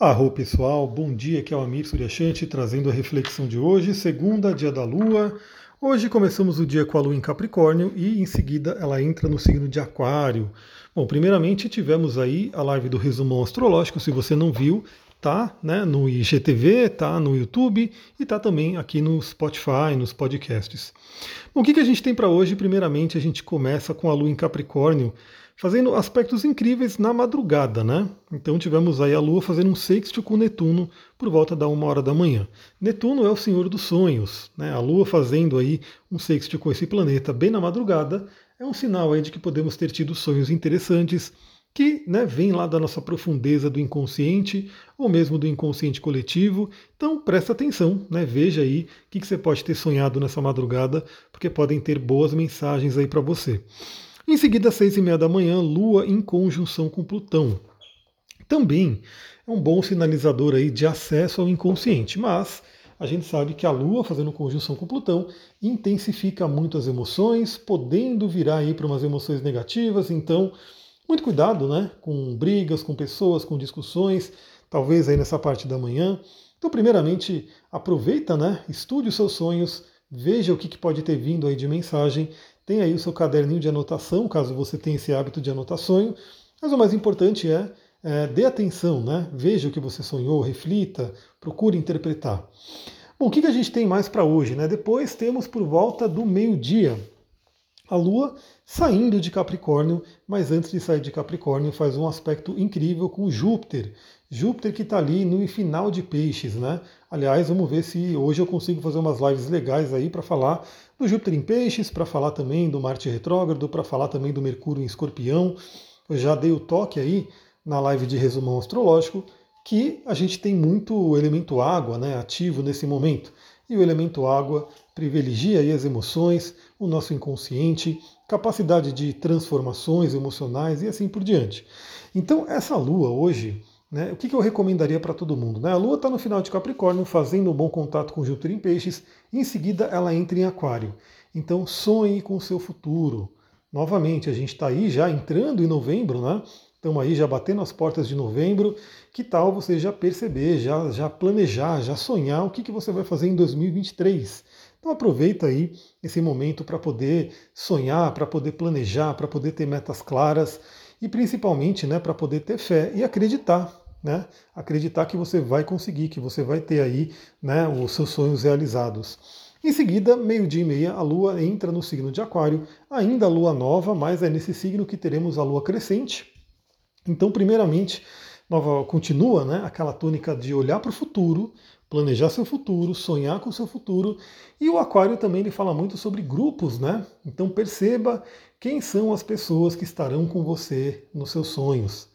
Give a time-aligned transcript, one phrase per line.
[0.00, 4.54] Arro pessoal, bom dia, aqui é o Amir Suryashanti trazendo a reflexão de hoje, segunda,
[4.54, 5.36] dia da Lua.
[5.80, 9.40] Hoje começamos o dia com a Lua em Capricórnio e em seguida ela entra no
[9.40, 10.52] signo de Aquário.
[10.94, 14.84] Bom, primeiramente tivemos aí a live do resumão astrológico, se você não viu,
[15.20, 17.90] tá né, no IGTV, tá no YouTube
[18.20, 20.92] e tá também aqui no Spotify, nos podcasts.
[21.52, 22.54] Bom, o que, que a gente tem para hoje?
[22.54, 25.12] Primeiramente a gente começa com a Lua em Capricórnio,
[25.58, 28.08] fazendo aspectos incríveis na madrugada, né?
[28.32, 30.88] Então tivemos aí a Lua fazendo um sexto com Netuno
[31.18, 32.46] por volta da uma hora da manhã.
[32.80, 34.72] Netuno é o senhor dos sonhos, né?
[34.72, 38.26] A Lua fazendo aí um sexto com esse planeta bem na madrugada
[38.58, 41.32] é um sinal aí de que podemos ter tido sonhos interessantes
[41.74, 46.70] que né, vem lá da nossa profundeza do inconsciente ou mesmo do inconsciente coletivo.
[46.96, 51.04] Então presta atenção, né, veja aí o que, que você pode ter sonhado nessa madrugada,
[51.32, 53.60] porque podem ter boas mensagens aí para você.
[54.28, 57.58] Em seguida, às seis e meia da manhã, Lua em conjunção com Plutão.
[58.46, 59.00] Também
[59.46, 62.62] é um bom sinalizador aí de acesso ao inconsciente, mas
[63.00, 65.28] a gente sabe que a Lua fazendo conjunção com Plutão
[65.62, 70.10] intensifica muito as emoções, podendo virar aí para umas emoções negativas.
[70.10, 70.52] Então,
[71.08, 74.30] muito cuidado, né, com brigas, com pessoas, com discussões,
[74.68, 76.20] talvez aí nessa parte da manhã.
[76.58, 81.46] Então, primeiramente, aproveita, né, estude os seus sonhos, veja o que, que pode ter vindo
[81.46, 82.28] aí de mensagem
[82.68, 86.14] tem aí o seu caderninho de anotação, caso você tenha esse hábito de anotar sonho.
[86.60, 87.72] Mas o mais importante é,
[88.04, 89.26] é dê atenção, né?
[89.32, 92.46] Veja o que você sonhou, reflita, procure interpretar.
[93.18, 94.54] Bom, o que, que a gente tem mais para hoje?
[94.54, 94.68] Né?
[94.68, 97.00] Depois temos por volta do meio-dia
[97.88, 103.08] a Lua saindo de Capricórnio, mas antes de sair de Capricórnio faz um aspecto incrível
[103.08, 103.94] com Júpiter.
[104.30, 106.82] Júpiter que está ali no final de Peixes, né?
[107.10, 110.68] Aliás, vamos ver se hoje eu consigo fazer umas lives legais aí para falar
[110.98, 114.82] do Júpiter em Peixes, para falar também do Marte retrógrado, para falar também do Mercúrio
[114.82, 115.54] em Escorpião.
[116.08, 117.28] Eu já dei o toque aí
[117.64, 119.24] na live de resumão astrológico
[119.64, 123.32] que a gente tem muito elemento água, né, ativo nesse momento.
[123.70, 130.88] E o elemento água privilegia as emoções, o nosso inconsciente, capacidade de transformações emocionais e
[130.88, 131.64] assim por diante.
[132.12, 135.60] Então, essa lua hoje, né, o que, que eu recomendaria para todo mundo?
[135.60, 135.72] Né?
[135.72, 139.02] A lua está no final de Capricórnio, fazendo um bom contato com Júpiter em Peixes,
[139.32, 140.94] em seguida ela entra em Aquário.
[141.34, 143.32] Então, sonhe com o seu futuro.
[143.72, 146.42] Novamente, a gente está aí já entrando em novembro, né?
[146.74, 148.76] Estamos aí já batendo as portas de novembro.
[149.12, 153.04] Que tal você já perceber, já, já planejar, já sonhar o que, que você vai
[153.04, 154.44] fazer em 2023?
[154.78, 155.72] Então aproveita aí
[156.02, 160.60] esse momento para poder sonhar, para poder planejar, para poder ter metas claras
[161.00, 163.72] e principalmente né, para poder ter fé e acreditar.
[164.02, 164.24] Né?
[164.54, 169.18] Acreditar que você vai conseguir, que você vai ter aí né, os seus sonhos realizados.
[169.62, 173.52] Em seguida, meio-dia e meia, a Lua entra no signo de Aquário, ainda a Lua
[173.52, 176.32] nova, mas é nesse signo que teremos a Lua crescente.
[177.06, 178.04] Então, primeiramente,
[178.48, 181.52] nova, continua né, aquela tônica de olhar para o futuro,
[181.90, 184.18] planejar seu futuro, sonhar com seu futuro.
[184.60, 187.06] E o Aquário também ele fala muito sobre grupos, né?
[187.24, 188.22] Então perceba
[188.60, 192.08] quem são as pessoas que estarão com você nos seus sonhos.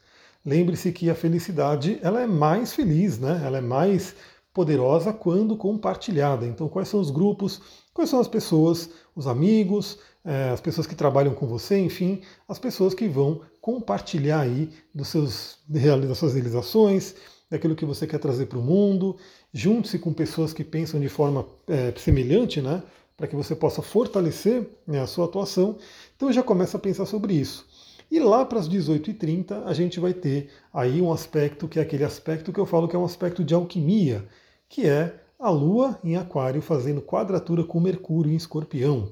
[0.46, 3.42] Lembre-se que a felicidade ela é mais feliz, né?
[3.46, 4.16] Ela é mais
[4.54, 6.46] poderosa quando compartilhada.
[6.46, 7.62] Então, quais são os grupos?
[7.94, 12.60] Quais são as pessoas, os amigos, eh, as pessoas que trabalham com você, enfim, as
[12.60, 17.16] pessoas que vão compartilhar aí dos seus, das suas realizações,
[17.54, 19.16] daquilo que você quer trazer para o mundo.
[19.54, 22.82] Junte-se com pessoas que pensam de forma é, semelhante, né?
[23.16, 25.78] Para que você possa fortalecer né, a sua atuação.
[26.16, 27.64] Então já começa a pensar sobre isso.
[28.10, 32.04] E lá para as 18h30 a gente vai ter aí um aspecto que é aquele
[32.04, 34.28] aspecto que eu falo que é um aspecto de alquimia,
[34.68, 39.12] que é a Lua em Aquário fazendo quadratura com Mercúrio em Escorpião.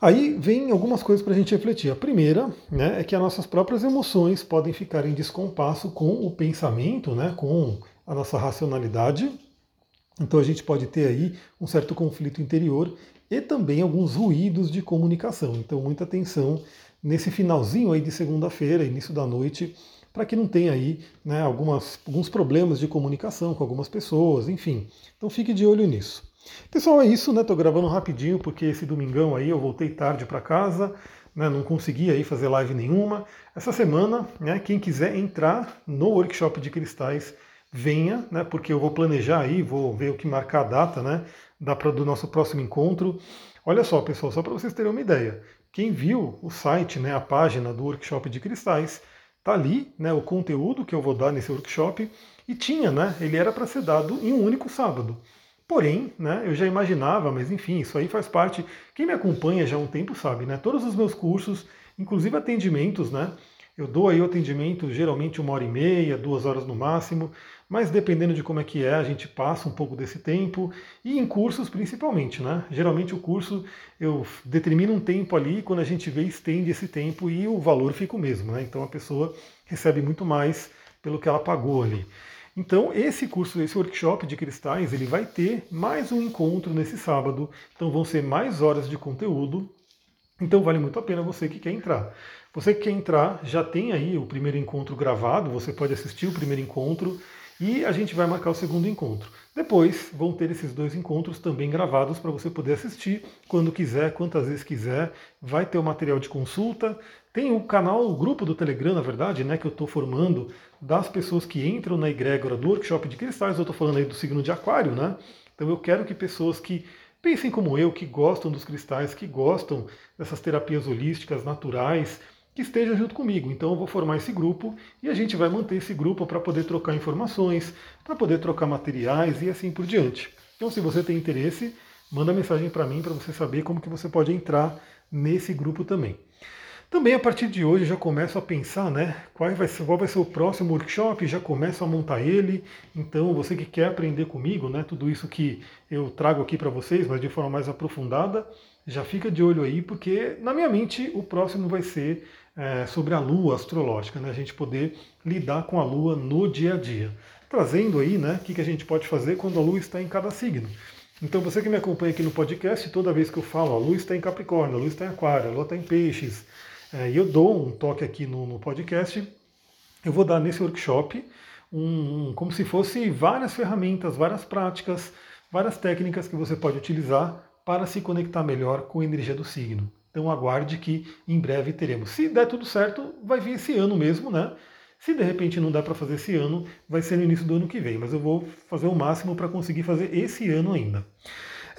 [0.00, 1.90] Aí vem algumas coisas para a gente refletir.
[1.90, 6.30] A primeira né, é que as nossas próprias emoções podem ficar em descompasso com o
[6.30, 9.30] pensamento, né, com a nossa racionalidade.
[10.18, 12.96] Então a gente pode ter aí um certo conflito interior
[13.30, 15.54] e também alguns ruídos de comunicação.
[15.56, 16.62] Então muita atenção
[17.02, 19.76] nesse finalzinho aí de segunda-feira, início da noite,
[20.14, 24.88] para que não tenha aí né, algumas, alguns problemas de comunicação com algumas pessoas, enfim.
[25.18, 26.29] Então fique de olho nisso.
[26.70, 27.44] Pessoal, é isso, né?
[27.44, 30.94] Tô gravando rapidinho porque esse domingão aí eu voltei tarde para casa,
[31.34, 31.48] né?
[31.48, 33.26] Não consegui aí fazer live nenhuma.
[33.54, 34.58] Essa semana, né?
[34.58, 37.34] Quem quiser entrar no workshop de cristais,
[37.72, 38.42] venha, né?
[38.44, 41.24] Porque eu vou planejar aí, vou ver o que marcar a data, né?
[41.60, 43.18] Da, do nosso próximo encontro.
[43.64, 45.42] Olha só, pessoal, só para vocês terem uma ideia.
[45.72, 47.14] Quem viu o site, né?
[47.14, 49.02] A página do workshop de cristais,
[49.44, 50.12] tá ali, né?
[50.12, 52.10] O conteúdo que eu vou dar nesse workshop
[52.48, 53.14] e tinha, né?
[53.20, 55.20] Ele era para ser dado em um único sábado.
[55.70, 58.66] Porém, né, eu já imaginava, mas enfim, isso aí faz parte.
[58.92, 60.56] Quem me acompanha já há um tempo sabe, né?
[60.56, 61.64] Todos os meus cursos,
[61.96, 63.34] inclusive atendimentos, né?
[63.78, 67.30] Eu dou aí o atendimento geralmente uma hora e meia, duas horas no máximo,
[67.68, 70.72] mas dependendo de como é que é, a gente passa um pouco desse tempo,
[71.04, 72.64] e em cursos principalmente, né?
[72.68, 73.64] Geralmente o curso
[74.00, 77.92] eu determino um tempo ali, quando a gente vê, estende esse tempo e o valor
[77.92, 78.60] fica o mesmo, né?
[78.62, 79.36] Então a pessoa
[79.66, 80.68] recebe muito mais
[81.00, 82.04] pelo que ela pagou ali.
[82.56, 87.48] Então, esse curso, esse workshop de cristais, ele vai ter mais um encontro nesse sábado.
[87.74, 89.68] Então, vão ser mais horas de conteúdo.
[90.40, 92.12] Então, vale muito a pena você que quer entrar.
[92.52, 96.32] Você que quer entrar, já tem aí o primeiro encontro gravado, você pode assistir o
[96.32, 97.20] primeiro encontro
[97.60, 99.30] e a gente vai marcar o segundo encontro.
[99.54, 104.48] Depois vão ter esses dois encontros também gravados para você poder assistir quando quiser, quantas
[104.48, 105.12] vezes quiser.
[105.40, 106.98] Vai ter o material de consulta.
[107.32, 110.48] Tem o canal, o grupo do Telegram, na verdade, né, que eu estou formando
[110.80, 113.56] das pessoas que entram na egrégora do workshop de cristais.
[113.56, 115.16] Eu estou falando aí do signo de Aquário, né?
[115.54, 116.84] Então eu quero que pessoas que
[117.22, 119.86] pensem como eu, que gostam dos cristais, que gostam
[120.18, 122.20] dessas terapias holísticas naturais,
[122.52, 123.52] que esteja junto comigo.
[123.52, 126.64] Então eu vou formar esse grupo e a gente vai manter esse grupo para poder
[126.64, 127.72] trocar informações,
[128.02, 130.34] para poder trocar materiais e assim por diante.
[130.56, 131.76] Então se você tem interesse,
[132.10, 134.76] manda mensagem para mim para você saber como que você pode entrar
[135.12, 136.18] nesse grupo também.
[136.90, 140.08] Também a partir de hoje já começo a pensar, né, qual vai ser, qual vai
[140.08, 142.64] ser o próximo workshop, já começo a montar ele.
[142.96, 147.06] Então, você que quer aprender comigo, né, tudo isso que eu trago aqui para vocês,
[147.06, 148.44] mas de forma mais aprofundada,
[148.84, 152.26] já fica de olho aí, porque na minha mente o próximo vai ser
[152.56, 154.28] é, sobre a lua astrológica, né?
[154.28, 157.12] a gente poder lidar com a lua no dia a dia.
[157.48, 160.08] Trazendo aí né, o que, que a gente pode fazer quando a lua está em
[160.08, 160.68] cada signo.
[161.22, 163.94] Então você que me acompanha aqui no podcast, toda vez que eu falo, a lua
[163.94, 166.44] está em Capricórnio, a lua está em Aquário, a lua está em Peixes,
[166.92, 169.26] é, eu dou um toque aqui no, no, podcast,
[170.04, 171.24] eu vou dar nesse workshop
[171.72, 175.12] um, como se fosse várias ferramentas, várias práticas,
[175.52, 179.90] várias técnicas que você pode utilizar para se conectar melhor com a energia do signo.
[180.10, 182.10] Então aguarde que em breve teremos.
[182.10, 184.52] Se der tudo certo, vai vir esse ano mesmo, né?
[184.98, 187.68] Se de repente não dá para fazer esse ano, vai ser no início do ano
[187.68, 191.06] que vem, mas eu vou fazer o máximo para conseguir fazer esse ano ainda.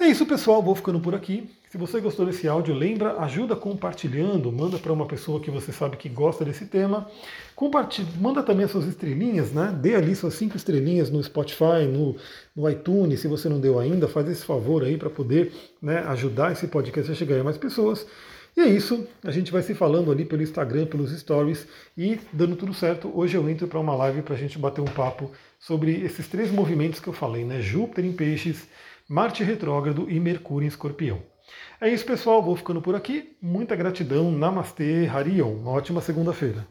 [0.02, 0.60] É isso, pessoal.
[0.60, 1.48] Vou ficando por aqui.
[1.70, 5.96] Se você gostou desse áudio, lembra, ajuda compartilhando, manda para uma pessoa que você sabe
[5.96, 7.08] que gosta desse tema.
[7.54, 9.72] Compartilha, manda também as suas estrelinhas, né?
[9.80, 12.16] Dê ali suas cinco estrelinhas no Spotify, no,
[12.56, 16.50] no iTunes, se você não deu ainda, faz esse favor aí para poder né, ajudar
[16.50, 18.04] esse podcast a chegar a mais pessoas.
[18.56, 21.64] E é isso, a gente vai se falando ali pelo Instagram, pelos stories
[21.96, 23.08] e dando tudo certo.
[23.14, 26.50] Hoje eu entro para uma live para a gente bater um papo sobre esses três
[26.50, 27.62] movimentos que eu falei, né?
[27.62, 28.66] Júpiter em Peixes,
[29.08, 31.22] Marte retrógrado e Mercúrio em Escorpião.
[31.80, 32.42] É isso, pessoal.
[32.42, 33.36] Vou ficando por aqui.
[33.40, 34.30] Muita gratidão.
[34.30, 35.54] Namastê, Harion.
[35.54, 36.66] Uma ótima segunda-feira.